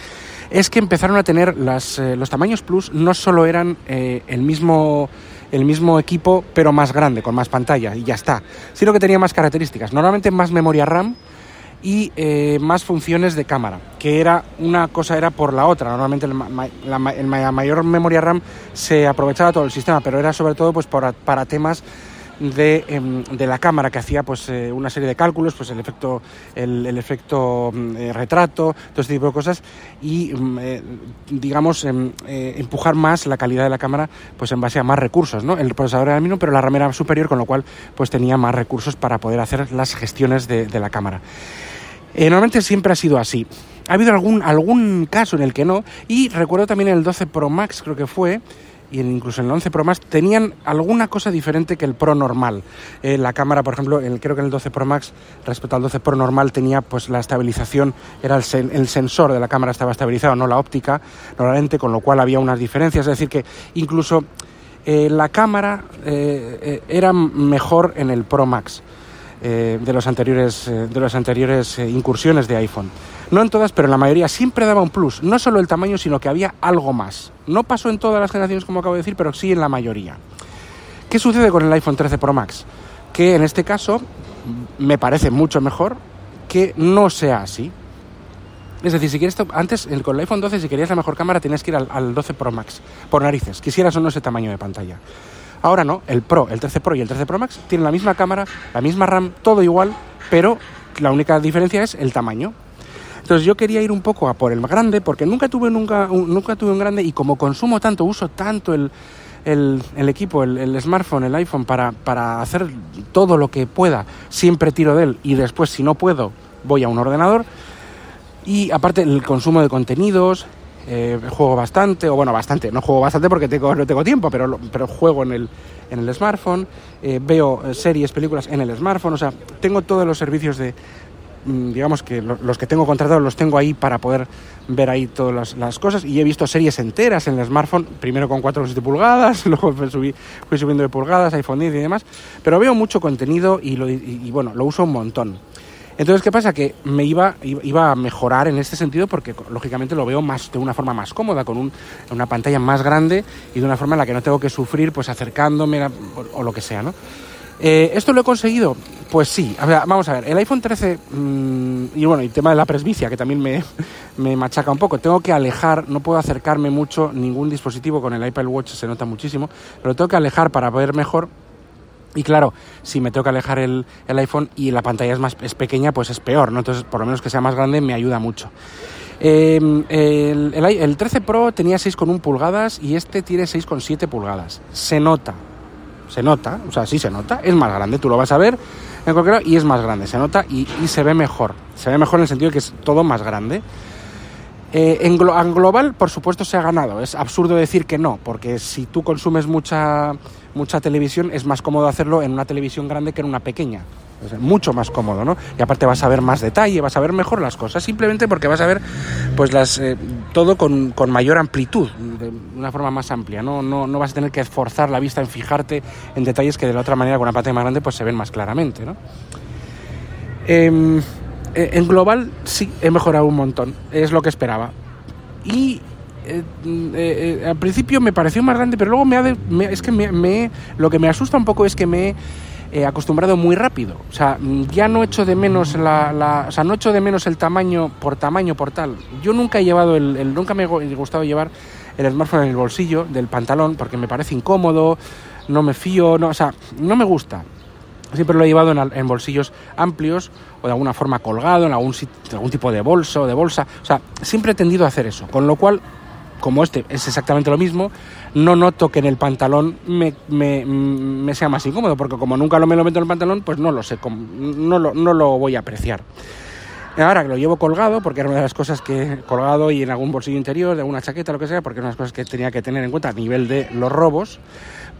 es 0.51 0.71
que 0.71 0.79
empezaron 0.79 1.17
a 1.17 1.23
tener 1.23 1.57
las, 1.57 1.99
eh, 1.99 2.17
los 2.17 2.31
tamaños 2.31 2.63
Plus, 2.63 2.93
no 2.93 3.15
solo 3.15 3.47
eran 3.47 3.77
eh, 3.87 4.23
el 4.27 4.41
mismo 4.43 5.09
el 5.51 5.67
mismo 5.67 5.99
equipo, 6.01 6.43
pero 6.55 6.73
más 6.73 6.95
grande, 6.95 7.23
con 7.23 7.35
más 7.35 7.51
pantalla, 7.51 7.95
y 7.95 8.05
ya 8.05 8.15
está. 8.15 8.43
Sino 8.73 8.91
que 8.91 8.99
tenía 8.99 9.19
más 9.19 9.35
características. 9.35 9.93
Normalmente 9.93 10.31
más 10.31 10.51
memoria 10.51 10.87
RAM, 10.87 11.15
y 11.83 12.13
eh, 12.17 12.59
más 12.61 12.85
funciones 12.85 13.35
de 13.35 13.45
cámara, 13.45 13.81
que 13.99 14.21
era 14.21 14.45
una 14.59 14.89
cosa 14.89 15.17
era 15.17 15.31
por 15.31 15.53
la 15.53 15.67
otra. 15.67 15.91
Normalmente 15.91 16.27
la, 16.27 16.99
mayor 17.53 17.83
memoria 17.83 18.21
RAM 18.21 18.41
se 18.73 19.07
aprovechaba 19.07 19.53
todo 19.53 19.65
el 19.65 19.73
sistema, 19.73 20.01
pero 20.01 20.19
era 20.19 20.33
sobre 20.33 20.55
todo 20.55 20.73
pues 20.73 20.87
para 20.87 21.45
temas 21.45 21.83
de, 22.51 22.85
em, 22.89 23.23
de, 23.25 23.47
la 23.47 23.59
cámara 23.59 23.91
que 23.91 23.99
hacía 23.99 24.23
pues 24.23 24.49
eh, 24.49 24.73
una 24.73 24.91
serie 24.91 25.09
de 25.09 25.15
cálculos, 25.15 25.55
pues 25.55 25.71
el 25.71 25.79
efecto, 25.79 26.23
el, 26.55 26.99
efecto 26.99 27.71
mm, 27.73 27.97
eh, 27.97 28.13
retrato, 28.13 28.75
todo 28.93 29.01
este 29.01 29.15
tipo 29.15 29.27
de 29.27 29.33
cosas 29.33 29.63
y 30.01 30.33
mm, 30.35 30.59
digamos 31.31 31.85
em, 31.85 32.13
empujar 32.27 32.95
más 32.95 33.27
la 33.27 33.37
calidad 33.37 33.65
de 33.65 33.71
la 33.71 33.79
cámara 33.79 34.09
pues 34.37 34.51
en 34.53 34.61
base 34.61 34.79
a 34.79 34.83
más 34.83 34.99
recursos, 34.99 35.45
¿no? 35.45 35.57
El 35.57 35.75
procesador 35.75 36.09
era 36.09 36.17
el 36.17 36.23
mismo, 36.23 36.39
pero 36.39 36.53
la 36.53 36.61
RAM 36.61 36.77
era 36.77 36.93
superior, 36.93 37.29
con 37.29 37.39
lo 37.39 37.45
cual 37.45 37.65
pues 37.95 38.11
tenía 38.11 38.37
más 38.37 38.55
recursos 38.55 38.97
para 38.97 39.19
poder 39.19 39.41
hacer 39.41 39.73
las 39.73 39.95
gestiones 39.95 40.49
de, 40.49 40.67
de 40.67 40.81
la 40.81 40.91
cámara. 40.91 41.21
Eh, 42.15 42.25
normalmente 42.25 42.63
siempre 42.63 42.93
ha 42.93 42.97
sido 42.97 43.19
así. 43.19 43.47
Ha 43.89 43.95
habido 43.95 44.13
algún, 44.13 44.43
algún 44.43 45.07
caso 45.11 45.37
en 45.37 45.43
el 45.43 45.53
que 45.53 45.65
no. 45.65 45.85
Y 46.09 46.29
recuerdo 46.29 46.67
también 46.67 46.89
el 46.89 47.03
12 47.03 47.27
Pro 47.27 47.51
Max, 47.51 47.83
creo 47.83 47.97
que 47.97 48.07
fue, 48.07 48.41
y 48.93 49.01
incluso 49.01 49.41
en 49.41 49.47
el 49.47 49.53
11 49.55 49.71
Pro 49.71 49.85
Max 49.85 50.01
tenían 50.01 50.55
alguna 50.65 51.09
cosa 51.09 51.31
diferente 51.31 51.77
que 51.77 51.85
el 51.85 51.95
Pro 51.95 52.15
normal. 52.15 52.63
Eh, 53.03 53.19
la 53.19 53.33
cámara, 53.33 53.63
por 53.63 53.75
ejemplo, 53.75 54.01
creo 54.21 54.37
que 54.37 54.41
en 54.41 54.47
el 54.47 54.51
12 54.51 54.71
Pro 54.71 54.85
Max 54.85 55.13
respecto 55.45 55.77
al 55.77 55.83
12 55.83 56.01
Pro 56.01 56.15
normal 56.15 56.53
tenía 56.53 56.83
pues 56.83 57.09
la 57.09 57.19
estabilización, 57.19 57.95
era 58.23 58.37
el, 58.37 58.71
el 58.71 58.87
sensor 58.87 59.33
de 59.33 59.41
la 59.41 59.49
cámara 59.49 59.73
estaba 59.73 59.93
estabilizado, 59.93 60.37
no 60.37 60.47
la 60.47 60.59
óptica, 60.59 61.01
no 61.39 61.47
la 61.47 61.55
lente, 61.55 61.79
con 61.79 61.91
lo 61.91 62.01
cual 62.01 62.21
había 62.21 62.39
unas 62.39 62.59
diferencias. 62.59 63.07
Es 63.07 63.19
decir, 63.19 63.29
que 63.29 63.45
incluso 63.75 64.25
eh, 64.85 65.09
la 65.11 65.29
cámara 65.31 65.85
eh, 66.05 66.83
era 66.89 67.13
mejor 67.13 67.95
en 67.97 68.11
el 68.11 68.25
Pro 68.25 68.47
Max. 68.47 68.83
De 69.43 69.93
los 69.93 70.07
anteriores, 70.07 70.67
de 70.67 71.01
las 71.01 71.15
anteriores 71.15 71.79
incursiones 71.79 72.47
de 72.47 72.57
iPhone. 72.57 72.91
No 73.33 73.41
en 73.41 73.51
todas, 73.51 73.73
pero 73.73 73.87
en 73.87 73.91
la 73.91 73.99
mayoría 73.99 74.29
siempre 74.29 74.67
daba 74.67 74.83
un 74.83 74.91
plus. 74.91 75.23
No 75.23 75.39
solo 75.39 75.59
el 75.59 75.67
tamaño, 75.67 75.99
sino 75.99 76.21
que 76.21 76.29
había 76.29 76.55
algo 76.61 76.93
más. 76.93 77.33
No 77.47 77.65
pasó 77.65 77.91
en 77.91 77.99
todas 77.99 78.21
las 78.21 78.31
generaciones, 78.31 78.65
como 78.65 78.81
acabo 78.81 78.95
de 78.95 79.01
decir, 79.01 79.17
pero 79.17 79.33
sí 79.33 79.53
en 79.53 79.61
la 79.61 79.69
mayoría. 79.69 80.17
¿Qué 81.09 81.19
sucede 81.19 81.51
con 81.51 81.65
el 81.65 81.73
iPhone 81.73 81.97
13 81.97 82.19
Pro 82.19 82.33
Max? 82.33 82.65
Que 83.13 83.35
en 83.35 83.43
este 83.43 83.65
caso 83.65 84.01
me 84.79 84.99
parece 84.99 85.31
mucho 85.31 85.61
mejor 85.61 85.97
que 86.49 86.75
no 86.77 87.11
sea 87.11 87.43
así. 87.43 87.71
Es 88.83 88.93
decir, 88.93 89.09
si 89.09 89.19
quieres, 89.19 89.37
antes 89.55 89.89
con 90.03 90.17
el 90.17 90.21
iPhone 90.21 90.41
12, 90.41 90.61
si 90.61 90.69
querías 90.69 90.91
la 90.91 90.97
mejor 90.97 91.17
cámara, 91.17 91.41
tenías 91.41 91.63
que 91.63 91.71
ir 91.71 91.77
al, 91.77 92.15
12 92.15 92.35
Pro 92.35 92.51
Max, 92.51 92.81
por 93.11 93.23
narices, 93.23 93.61
quisieras 93.61 93.97
o 93.97 94.01
no 94.01 94.09
ese 94.09 94.21
tamaño 94.21 94.51
de 94.51 94.59
pantalla. 94.59 94.99
Ahora 95.63 95.85
no, 95.85 96.03
el 96.09 96.23
Pro, 96.23 96.49
el 96.51 96.61
13 96.61 96.81
Pro 96.81 96.95
y 96.97 97.01
el 97.01 97.09
13 97.09 97.25
Pro 97.25 97.39
Max 97.39 97.61
tienen 97.69 97.85
la 97.85 97.93
misma 97.93 98.15
cámara, 98.15 98.45
la 98.75 98.81
misma 98.81 99.07
RAM, 99.07 99.33
todo 99.43 99.63
igual, 99.63 99.93
pero 100.29 100.59
la 101.01 101.13
única 101.13 101.39
diferencia 101.41 101.83
es 101.83 101.95
el 101.95 102.13
tamaño. 102.13 102.53
Entonces 103.21 103.47
yo 103.47 103.55
quería 103.55 103.81
ir 103.81 103.93
un 103.93 104.03
poco 104.03 104.29
a 104.29 104.35
por 104.35 104.53
el 104.53 104.61
grande, 104.61 105.01
porque 105.01 105.25
nunca 105.25 105.49
tuve, 105.49 105.71
nunca, 105.71 106.09
nunca 106.09 106.57
tuve 106.57 106.73
un 106.73 106.81
grande 106.81 107.03
y 107.03 107.13
como 107.13 107.37
consumo 107.37 107.79
tanto, 107.79 108.05
uso 108.05 108.29
tanto 108.29 108.75
el, 108.75 108.91
equipo, 109.97 110.43
el, 110.43 110.81
smartphone, 110.81 111.25
el 111.25 111.35
iPhone, 111.37 111.65
para, 111.65 111.93
para 111.93 112.43
hacer 112.43 112.67
todo 113.13 113.37
lo 113.37 113.49
que 113.49 113.69
pueda, 113.69 114.05
siempre 114.29 114.73
tiro 114.73 114.97
de 114.97 115.05
él 115.05 115.19
y 115.23 115.35
después 115.37 115.71
si 115.71 115.85
no 115.85 115.95
puedo 115.95 116.33
voy 116.65 116.83
a 116.83 116.89
un 116.89 116.99
ordenador. 116.99 117.45
Y 118.45 118.73
aparte 118.73 119.03
el 119.03 119.23
consumo 119.23 119.63
de 119.63 119.69
contenidos, 119.69 120.47
eh, 120.87 121.19
juego 121.31 121.57
bastante, 121.57 122.09
o 122.09 122.17
bueno, 122.17 122.33
bastante, 122.33 122.71
no 122.73 122.81
juego 122.81 123.01
bastante 123.01 123.29
porque 123.29 123.49
tengo, 123.49 123.75
no 123.75 123.87
tengo 123.87 124.05
tiempo, 124.05 124.31
pero, 124.31 124.59
pero 124.71 124.87
juego 124.87 125.23
en 125.23 125.33
el, 125.33 125.49
en 125.91 125.99
el 126.01 126.15
smartphone, 126.15 126.67
eh, 127.03 127.21
veo 127.23 127.75
series, 127.75 128.13
películas 128.13 128.49
en 128.49 128.61
el 128.61 128.77
smartphone, 128.77 129.15
o 129.15 129.19
sea, 129.19 129.33
tengo 129.61 129.83
todos 129.83 130.07
los 130.07 130.19
servicios 130.19 130.57
de, 130.57 130.75
Mm, 131.45 131.73
digamos 131.73 132.05
que 132.05 132.23
los 132.23 132.57
que 132.57 132.69
tengo 132.69 132.87
contratados 132.87 133.21
los 133.21 133.35
tengo 133.35 133.59
ahí 133.59 133.75
para 133.75 133.99
poder 133.99 134.29
ver 134.69 134.89
ahí 134.89 135.09
todas 135.09 135.57
las, 135.57 135.79
cosas 135.81 136.05
y 136.05 136.21
he 136.21 136.25
visto 136.25 136.47
series 136.47 136.79
enteras 136.79 137.27
en 137.27 137.37
el 137.39 137.47
smartphone, 137.47 137.85
primero 137.85 138.29
con 138.29 138.41
4,7 138.41 138.81
pulgadas, 138.81 139.45
luego 139.47 139.73
fui, 139.73 140.15
subiendo 140.57 140.85
de 140.85 140.89
pulgadas, 140.89 141.35
iPhone 141.35 141.59
10 141.59 141.75
y 141.75 141.79
demás, 141.79 142.05
pero 142.45 142.61
veo 142.61 142.75
mucho 142.75 143.01
contenido 143.01 143.59
y, 143.61 143.75
lo, 143.75 143.87
bueno, 144.33 144.53
lo 144.55 144.65
uso 144.65 144.85
un 144.85 144.93
montón. 144.93 145.39
Entonces, 145.99 146.23
¿qué 146.23 146.33
pasa? 146.33 146.53
Que 146.53 146.75
me 146.85 147.05
iba, 147.05 147.37
iba 147.43 147.91
a 147.91 147.95
mejorar 147.95 148.49
en 148.49 148.59
este 148.59 148.77
sentido 148.77 149.07
porque, 149.07 149.35
lógicamente, 149.51 149.95
lo 149.95 150.07
veo 150.07 150.23
más 150.23 150.51
de 150.51 150.59
una 150.59 150.75
forma 150.75 150.95
más 150.95 151.13
cómoda, 151.15 151.45
con 151.45 151.71
una 152.11 152.27
pantalla 152.27 152.59
más 152.59 152.83
grande 152.83 153.25
y 153.55 153.61
de 153.61 153.67
una 153.67 153.77
forma 153.77 153.95
en 153.95 153.99
la 153.99 154.07
que 154.07 154.15
no 154.15 154.23
tengo 154.23 154.41
que 154.41 154.51
sufrir 154.51 154.93
pues 154.93 155.09
acercándome 155.09 155.89
o 156.35 156.43
lo 156.43 156.53
que 156.53 156.61
sea, 156.61 156.83
¿no? 156.83 156.95
Eh, 157.65 157.93
¿Esto 157.95 158.13
lo 158.13 158.23
he 158.23 158.25
conseguido? 158.25 158.77
Pues 159.09 159.29
sí. 159.29 159.55
vamos 159.87 160.09
a 160.09 160.15
ver, 160.15 160.29
el 160.29 160.37
iPhone 160.39 160.61
13, 160.61 160.99
mm, 161.11 161.85
y 161.95 162.05
bueno, 162.07 162.23
el 162.23 162.31
tema 162.31 162.51
de 162.51 162.57
la 162.57 162.65
presbicia, 162.65 163.09
que 163.09 163.17
también 163.17 163.41
me, 163.41 163.63
me, 164.17 164.35
machaca 164.37 164.73
un 164.73 164.79
poco. 164.79 164.99
Tengo 164.99 165.21
que 165.21 165.33
alejar, 165.33 165.89
no 165.89 166.01
puedo 166.01 166.19
acercarme 166.19 166.71
mucho 166.71 167.13
ningún 167.13 167.49
dispositivo, 167.51 168.01
con 168.01 168.15
el 168.15 168.27
iPad 168.27 168.47
Watch 168.47 168.71
se 168.71 168.87
nota 168.89 169.05
muchísimo, 169.05 169.49
pero 169.81 169.95
tengo 169.95 170.09
que 170.09 170.17
alejar 170.17 170.51
para 170.51 170.71
ver 170.71 170.93
mejor. 170.93 171.29
Y 172.15 172.23
claro, 172.23 172.53
si 172.83 173.01
me 173.01 173.11
tengo 173.11 173.25
que 173.25 173.31
alejar 173.31 173.59
el, 173.59 173.87
el 174.07 174.19
iPhone 174.19 174.51
y 174.57 174.71
la 174.71 174.83
pantalla 174.83 175.13
es 175.13 175.19
más 175.19 175.37
es 175.41 175.55
pequeña, 175.55 175.93
pues 175.93 176.11
es 176.11 176.21
peor, 176.21 176.53
¿no? 176.53 176.61
Entonces, 176.61 176.85
por 176.85 177.01
lo 177.01 177.07
menos 177.07 177.23
que 177.23 177.31
sea 177.31 177.41
más 177.41 177.55
grande 177.55 177.81
me 177.81 177.95
ayuda 177.95 178.19
mucho. 178.19 178.51
Em, 179.21 179.85
el, 179.89 180.53
el, 180.55 180.65
el 180.65 180.97
13 180.97 181.21
Pro 181.21 181.53
tenía 181.53 181.77
6,1 181.77 182.21
pulgadas 182.21 182.81
y 182.83 182.97
este 182.97 183.23
tiene 183.23 183.45
6,7 183.45 184.09
pulgadas. 184.09 184.61
Se 184.73 184.99
nota, 184.99 185.35
se 186.09 186.23
nota, 186.23 186.59
o 186.69 186.73
sea, 186.73 186.87
sí 186.87 186.99
se 186.99 187.11
nota, 187.11 187.41
es 187.43 187.55
más 187.55 187.73
grande, 187.73 187.99
tú 187.99 188.09
lo 188.09 188.17
vas 188.17 188.33
a 188.33 188.39
ver 188.39 188.59
en 189.07 189.13
cualquier 189.13 189.35
lado 189.37 189.49
y 189.49 189.57
es 189.57 189.65
más 189.65 189.83
grande, 189.83 190.07
se 190.07 190.19
nota 190.19 190.45
y, 190.49 190.67
se 190.87 191.03
ve 191.03 191.15
mejor. 191.15 191.55
Se 191.75 191.91
ve 191.91 191.99
mejor 191.99 192.21
en 192.21 192.23
el 192.23 192.29
sentido 192.29 192.51
de 192.51 192.53
que 192.53 192.59
es 192.59 192.73
todo 192.85 193.03
más 193.03 193.23
grande. 193.23 193.63
Eh, 194.73 194.99
en, 195.03 195.13
en, 195.21 195.55
global, 195.55 195.95
por 195.95 196.11
supuesto, 196.11 196.45
se 196.45 196.57
ha 196.57 196.63
ganado. 196.63 197.01
Es 197.01 197.15
absurdo 197.15 197.57
decir 197.57 197.87
que 197.87 197.99
no, 197.99 198.19
porque 198.23 198.59
si 198.59 198.87
tú 198.87 199.03
consumes 199.03 199.47
mucha, 199.47 200.13
mucha 200.55 200.81
televisión, 200.81 201.31
es 201.33 201.45
más 201.45 201.63
cómodo 201.63 201.89
hacerlo 201.89 202.23
en 202.23 202.33
una 202.33 202.45
televisión 202.45 202.89
grande 202.89 203.13
que 203.13 203.21
en 203.21 203.27
una 203.27 203.41
pequeña 203.41 203.85
mucho 204.39 204.73
más 204.73 204.91
cómodo, 204.91 205.25
¿no? 205.25 205.37
Y 205.59 205.63
aparte 205.63 205.87
vas 205.87 206.03
a 206.03 206.09
ver 206.09 206.21
más 206.21 206.41
detalle, 206.41 206.81
vas 206.81 206.97
a 206.97 207.01
ver 207.01 207.13
mejor 207.13 207.41
las 207.41 207.57
cosas, 207.57 207.83
simplemente 207.83 208.29
porque 208.29 208.49
vas 208.49 208.61
a 208.61 208.67
ver 208.67 208.81
pues 209.37 209.53
las 209.53 209.79
eh, 209.79 209.97
todo 210.33 210.57
con, 210.57 210.95
mayor 211.09 211.39
amplitud, 211.39 211.91
de 211.91 212.31
una 212.57 212.71
forma 212.71 212.91
más 212.91 213.11
amplia, 213.11 213.43
¿no? 213.43 213.63
¿no? 213.63 213.87
No 213.87 213.99
vas 213.99 214.13
a 214.13 214.15
tener 214.15 214.31
que 214.31 214.41
esforzar 214.41 214.91
la 214.91 215.01
vista 215.01 215.21
en 215.21 215.27
fijarte 215.27 215.83
en 216.15 216.25
detalles 216.25 216.59
que 216.59 216.67
de 216.67 216.75
la 216.75 216.81
otra 216.81 216.97
manera 216.97 217.17
con 217.17 217.23
una 217.23 217.33
pantalla 217.33 217.55
más 217.55 217.65
grande 217.65 217.81
pues 217.81 217.97
se 217.97 218.05
ven 218.05 218.15
más 218.15 218.31
claramente, 218.31 218.85
¿no? 218.85 218.97
Em, 220.47 221.01
eh, 221.55 221.71
en 221.75 221.89
global 221.89 222.31
sí 222.45 222.71
he 222.81 222.91
mejorado 222.91 223.27
un 223.27 223.37
montón, 223.37 223.75
es 223.91 224.13
lo 224.13 224.23
que 224.23 224.29
esperaba. 224.29 224.71
Y 225.45 225.81
eh, 226.25 227.45
al 227.47 227.57
principio 227.57 228.01
me 228.01 228.13
pareció 228.13 228.43
más 228.43 228.57
grande, 228.57 228.77
pero 228.77 228.91
luego 228.91 229.05
me, 229.05 229.17
ha 229.17 229.71
es 229.71 229.83
que 229.83 229.93
me, 229.93 230.51
lo 230.77 230.91
que 230.91 230.99
me 230.99 231.09
asusta 231.09 231.37
un 231.37 231.45
poco 231.45 231.67
es 231.67 231.75
que 231.75 231.87
me 231.87 232.15
he 232.73 232.87
acostumbrado 232.87 233.37
muy 233.37 233.55
rápido. 233.55 233.97
O 234.09 234.13
sea, 234.13 234.39
ya 234.71 234.89
no 234.89 235.03
echo 235.03 235.25
de 235.25 235.37
menos 235.37 235.75
la, 235.75 236.47
o 236.49 236.53
sea, 236.53 236.65
no 236.65 236.77
de 236.77 237.01
menos 237.01 237.27
el 237.27 237.37
tamaño 237.37 237.91
por 238.01 238.17
tamaño 238.17 238.55
por 238.55 238.71
tal. 238.71 238.97
Yo 239.23 239.33
nunca 239.33 239.61
he 239.61 239.65
llevado 239.65 239.97
el, 239.97 240.35
nunca 240.35 240.55
me 240.55 240.65
he 240.65 240.95
gustado 240.95 241.23
llevar 241.25 241.51
el 241.99 242.11
smartphone 242.11 242.45
en 242.45 242.49
el 242.49 242.57
bolsillo 242.57 243.05
del 243.05 243.29
pantalón 243.29 243.75
porque 243.75 243.97
me 243.97 244.09
parece 244.09 244.35
incómodo, 244.35 244.97
no 245.49 245.63
me 245.63 245.75
fío, 245.75 246.13
o 246.13 246.35
sea, 246.35 246.55
no 246.81 246.97
me 246.97 247.05
gusta. 247.05 247.45
Siempre 248.15 248.37
lo 248.37 248.45
he 248.45 248.47
llevado 248.49 248.73
en, 248.73 249.07
bolsillos 249.07 249.53
amplios 249.77 250.31
o 250.61 250.67
de 250.67 250.73
alguna 250.73 250.93
forma 250.93 251.19
colgado 251.19 251.67
en 251.67 251.73
algún, 251.73 251.95
algún 252.33 252.51
tipo 252.51 252.71
de 252.71 252.81
bolso 252.81 253.23
o 253.23 253.27
de 253.27 253.35
bolsa. 253.35 253.67
O 253.83 253.85
sea, 253.85 254.01
siempre 254.21 254.53
he 254.53 254.55
tendido 254.55 254.85
a 254.85 254.89
hacer 254.89 255.07
eso. 255.07 255.27
Con 255.29 255.47
lo 255.47 255.57
cual 255.57 255.81
como 256.41 256.65
este 256.65 256.85
es 256.89 257.07
exactamente 257.07 257.51
lo 257.51 257.57
mismo, 257.57 257.93
no 258.35 258.57
noto 258.57 258.89
que 258.91 258.99
en 258.99 259.07
el 259.07 259.17
pantalón 259.17 259.79
me, 259.87 260.13
me, 260.29 261.35
sea 261.35 261.49
más 261.49 261.65
incómodo, 261.65 261.97
porque 261.97 262.19
como 262.19 262.37
nunca 262.37 262.59
lo 262.59 262.67
me 262.67 262.75
lo 262.75 262.83
meto 262.83 262.99
en 262.99 263.05
el 263.05 263.09
pantalón, 263.09 263.43
pues 263.43 263.59
no 263.59 263.71
lo 263.71 263.83
sé, 263.83 263.97
no 264.05 264.79
lo, 264.79 264.93
no 264.93 265.15
lo 265.15 265.39
voy 265.39 265.55
a 265.55 265.61
apreciar. 265.61 266.03
Ahora 266.99 267.23
que 267.23 267.29
lo 267.29 267.39
llevo 267.39 267.57
colgado, 267.57 268.03
porque 268.03 268.21
era 268.21 268.29
una 268.29 268.37
de 268.37 268.43
las 268.43 268.53
cosas 268.53 268.83
que 268.83 269.21
colgado 269.27 269.71
y 269.71 269.83
en 269.83 269.91
algún 269.91 270.13
bolsillo 270.13 270.37
interior, 270.37 270.75
de 270.75 270.83
alguna 270.83 271.01
chaqueta, 271.01 271.33
lo 271.33 271.39
que 271.39 271.47
sea, 271.47 271.63
porque 271.63 271.79
es 271.79 271.83
una 271.83 271.89
de 271.89 271.93
las 271.93 271.97
cosas 271.97 272.13
que 272.13 272.25
tenía 272.27 272.51
que 272.51 272.61
tener 272.61 272.85
en 272.85 272.91
cuenta 272.91 273.09
a 273.09 273.13
nivel 273.13 273.49
de 273.49 273.71
los 273.73 273.91
robos, 273.91 274.41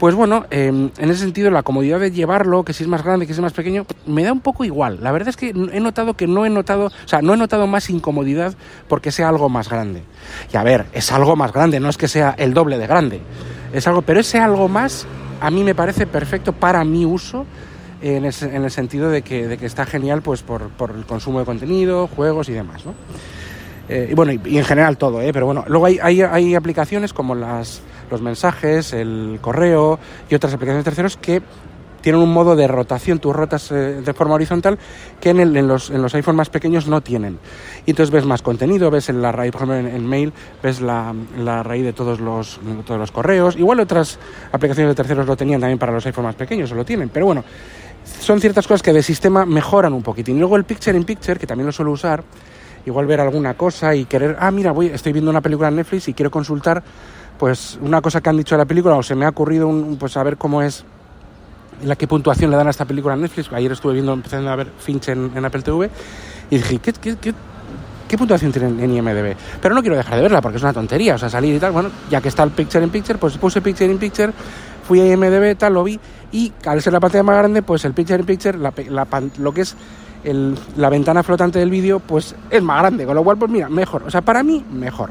pues 0.03 0.17
bueno, 0.17 0.47
em, 0.51 0.91
en 0.99 1.11
ese 1.11 1.21
sentido 1.21 1.49
la 1.53 1.63
comodidad 1.63 2.01
de 2.01 2.11
llevarlo, 2.11 2.65
que 2.65 2.73
si 2.73 2.83
es 2.83 2.89
más 2.89 3.05
grande, 3.05 3.25
que 3.25 3.35
si 3.35 3.39
es 3.39 3.41
más 3.41 3.53
pequeño, 3.53 3.87
me 4.05 4.25
da 4.25 4.33
un 4.33 4.41
poco 4.41 4.65
igual. 4.65 4.99
La 5.01 5.13
verdad 5.13 5.29
es 5.29 5.37
que 5.37 5.51
he 5.51 5.79
notado 5.79 6.15
que 6.15 6.27
no 6.27 6.45
he 6.45 6.51
notado, 6.51 6.87
o 6.87 7.09
sea, 7.09 7.23
no 7.23 7.35
he 7.35 7.37
notado 7.37 7.69
más 7.69 7.89
incomodidad 7.89 8.53
porque 8.89 9.13
sea 9.13 9.29
algo 9.29 9.49
más 9.49 9.69
grande. 9.69 10.03
Y 10.53 10.57
a 10.57 10.65
ver, 10.65 10.87
es 10.93 11.13
algo 11.13 11.37
más 11.37 11.53
grande, 11.53 11.79
no 11.79 11.89
es 11.89 11.97
que 11.97 12.09
sea 12.09 12.35
el 12.37 12.53
doble 12.53 12.79
de 12.79 12.89
grande. 12.89 13.21
Es 13.73 13.87
algo, 13.87 14.03
pero 14.03 14.19
ese 14.19 14.41
algo 14.41 14.69
más 14.69 15.07
a 15.41 15.53
mí 15.53 15.63
me 15.63 15.77
parece 15.77 16.09
perfecto 16.09 16.53
para 16.53 16.83
mi 16.83 17.05
uso 17.05 17.47
en, 18.01 18.25
el 18.25 18.71
sentido 18.73 19.09
de 19.09 19.23
que, 19.23 19.47
de 19.47 19.57
que, 19.57 19.67
está 19.67 19.87
genial 19.87 20.21
pues 20.21 20.43
por, 20.43 20.73
el 20.97 21.05
consumo 21.07 21.39
de 21.39 21.45
contenido, 21.45 22.09
juegos 22.09 22.49
y 22.49 22.55
demás, 22.55 22.85
¿no? 22.85 22.95
Eh, 23.89 24.09
y 24.11 24.15
bueno, 24.15 24.33
y, 24.33 24.59
en 24.59 24.65
general 24.65 24.97
todo, 24.97 25.23
¿eh? 25.23 25.33
Pero 25.33 25.47
bueno, 25.47 25.65
luego 25.69 25.87
hay, 25.87 26.01
hay, 26.03 26.23
hay 26.23 26.57
aplicaciones 26.57 27.13
como 27.13 27.37
las, 27.37 27.83
los 28.13 28.23
mensajes, 28.23 28.93
el 28.93 29.39
correo 29.41 29.99
y 30.31 30.35
otras 30.35 30.55
aplicaciones 30.55 30.85
terceros 30.85 31.17
que 31.17 31.43
tienen 32.03 32.21
un 32.21 32.33
modo 32.33 32.57
de 32.57 32.67
rotación, 32.67 33.21
tú 33.21 33.33
rotas 33.33 33.71
eh, 33.71 34.03
de 34.05 34.13
forma 34.13 34.35
horizontal 34.35 34.79
que 35.21 35.31
en, 35.31 35.41
el, 35.41 35.57
en, 35.57 35.69
los, 35.69 35.89
en 35.89 36.03
los 36.03 36.15
iPhones 36.15 36.37
más 36.37 36.51
pequeños 36.51 36.89
no 36.89 37.01
tienen. 37.01 37.39
Y 37.87 37.91
entonces 37.91 38.11
ves 38.13 38.27
más 38.27 38.43
contenido, 38.43 38.91
ves 38.91 39.09
en 39.09 39.23
la 39.23 39.33
raíz, 39.33 39.53
por 39.53 39.63
ejemplo 39.63 39.89
en, 39.89 40.07
Mail, 40.07 40.33
ves 40.63 40.81
la, 40.81 41.15
la, 41.39 41.63
raíz 41.63 41.85
de 41.85 41.93
todos 41.93 42.21
los, 42.21 42.61
todos 42.85 42.99
los 42.99 43.13
correos. 43.13 43.57
Igual 43.57 43.81
otras 43.81 44.19
aplicaciones 44.51 44.91
de 44.91 44.95
terceros 44.97 45.27
lo 45.27 45.37
tenían 45.37 45.61
también 45.61 45.79
para 45.79 45.93
los 45.93 46.05
iPhones 46.05 46.31
más 46.31 46.35
pequeños, 46.35 46.73
o 46.73 46.75
lo 46.75 46.85
tienen. 46.85 47.09
Pero 47.09 47.27
bueno, 47.27 47.45
son 48.05 48.41
ciertas 48.41 48.67
cosas 48.67 48.83
que 48.83 48.93
de 48.93 49.03
sistema 49.03 49.47
mejoran 49.47 49.93
un 49.93 50.03
poquitín. 50.03 50.37
Y 50.37 50.41
luego 50.41 50.57
el 50.57 50.65
Picture 50.65 50.97
in 50.97 51.05
Picture, 51.05 51.39
que 51.39 51.47
también 51.47 51.67
lo 51.67 51.73
suelo 51.73 51.93
usar, 51.93 52.25
igual 52.85 53.07
ver 53.07 53.21
alguna 53.21 53.55
cosa 53.55 53.95
y 53.95 54.07
querer, 54.07 54.37
ah, 54.41 54.51
mira, 54.51 54.73
voy, 54.73 54.87
estoy 54.87 55.13
viendo 55.13 55.31
una 55.31 55.41
película 55.41 55.69
en 55.69 55.77
Netflix 55.77 56.09
y 56.09 56.15
quiero 56.15 56.31
consultar 56.31 56.83
pues 57.43 57.77
una 57.83 58.01
cosa 58.01 58.21
que 58.21 58.31
han 58.31 58.37
dicho 58.37 58.55
de 58.55 58.61
la 58.61 58.67
película 58.67 58.95
o 58.95 59.03
se 59.03 59.17
me 59.17 59.25
ha 59.27 59.31
ocurrido 59.31 59.67
un, 59.67 59.97
pues 59.97 60.17
a 60.17 60.23
ver 60.23 60.37
cómo 60.37 60.63
es 60.63 60.85
la 61.83 61.97
qué 61.97 62.07
puntuación 62.07 62.53
le 62.53 62.57
dan 62.57 62.69
a 62.69 62.71
esta 62.71 62.85
película 62.85 63.15
en 63.15 63.23
Netflix. 63.23 63.53
Ayer 63.53 63.73
estuve 63.73 63.95
viendo, 63.95 64.13
empezando 64.13 64.49
a 64.49 64.55
ver 64.55 64.69
Finch 64.79 65.09
en, 65.09 65.45
Apple 65.45 65.63
TV 65.63 65.91
y 66.51 66.59
dije, 66.59 66.79
¿qué, 66.79 66.93
qué, 66.93 67.17
qué, 67.17 67.35
¿qué 68.07 68.17
puntuación 68.17 68.53
tiene 68.53 68.85
en 68.85 68.95
IMDB? 68.95 69.35
Pero 69.61 69.75
no 69.75 69.81
quiero 69.81 69.97
dejar 69.97 70.15
de 70.15 70.23
verla 70.23 70.41
porque 70.41 70.59
es 70.59 70.63
una 70.63 70.73
tontería, 70.73 71.17
o 71.17 71.19
sea, 71.19 71.29
salir 71.29 71.57
y 71.57 71.59
tal, 71.59 71.73
bueno, 71.73 71.91
ya 72.09 72.21
que 72.21 72.29
está 72.29 72.45
el 72.45 72.53
Picture 72.53 72.85
in 72.85 72.91
Picture, 72.91 73.19
pues 73.19 73.37
puse 73.39 73.61
Picture 73.61 73.91
in 73.91 73.99
Picture, 73.99 74.33
fui 74.87 75.01
a 75.01 75.13
IMDB, 75.13 75.57
tal, 75.57 75.75
lo 75.75 75.83
vi, 75.83 75.99
y 76.31 76.53
al 76.65 76.81
ser 76.81 76.93
la 76.93 77.01
pantalla 77.01 77.25
más 77.25 77.39
grande, 77.39 77.63
pues 77.63 77.85
el 77.85 77.93
Picture 77.93 78.21
in 78.21 78.25
Picture, 78.27 78.57
lo 78.57 79.53
que 79.53 79.61
es 79.63 79.77
la 80.77 80.89
ventana 80.91 81.25
flotante 81.25 81.59
del 81.59 81.71
vídeo, 81.71 81.99
pues 81.99 82.37
es 82.49 82.63
más 82.63 82.79
grande, 82.79 83.05
con 83.05 83.17
lo 83.17 83.25
cual, 83.25 83.37
pues 83.37 83.51
mira, 83.51 83.69
mejor, 83.69 84.05
o 84.05 84.11
sea, 84.13 84.21
para 84.21 84.45
mí, 84.45 84.65
mejor. 84.71 85.11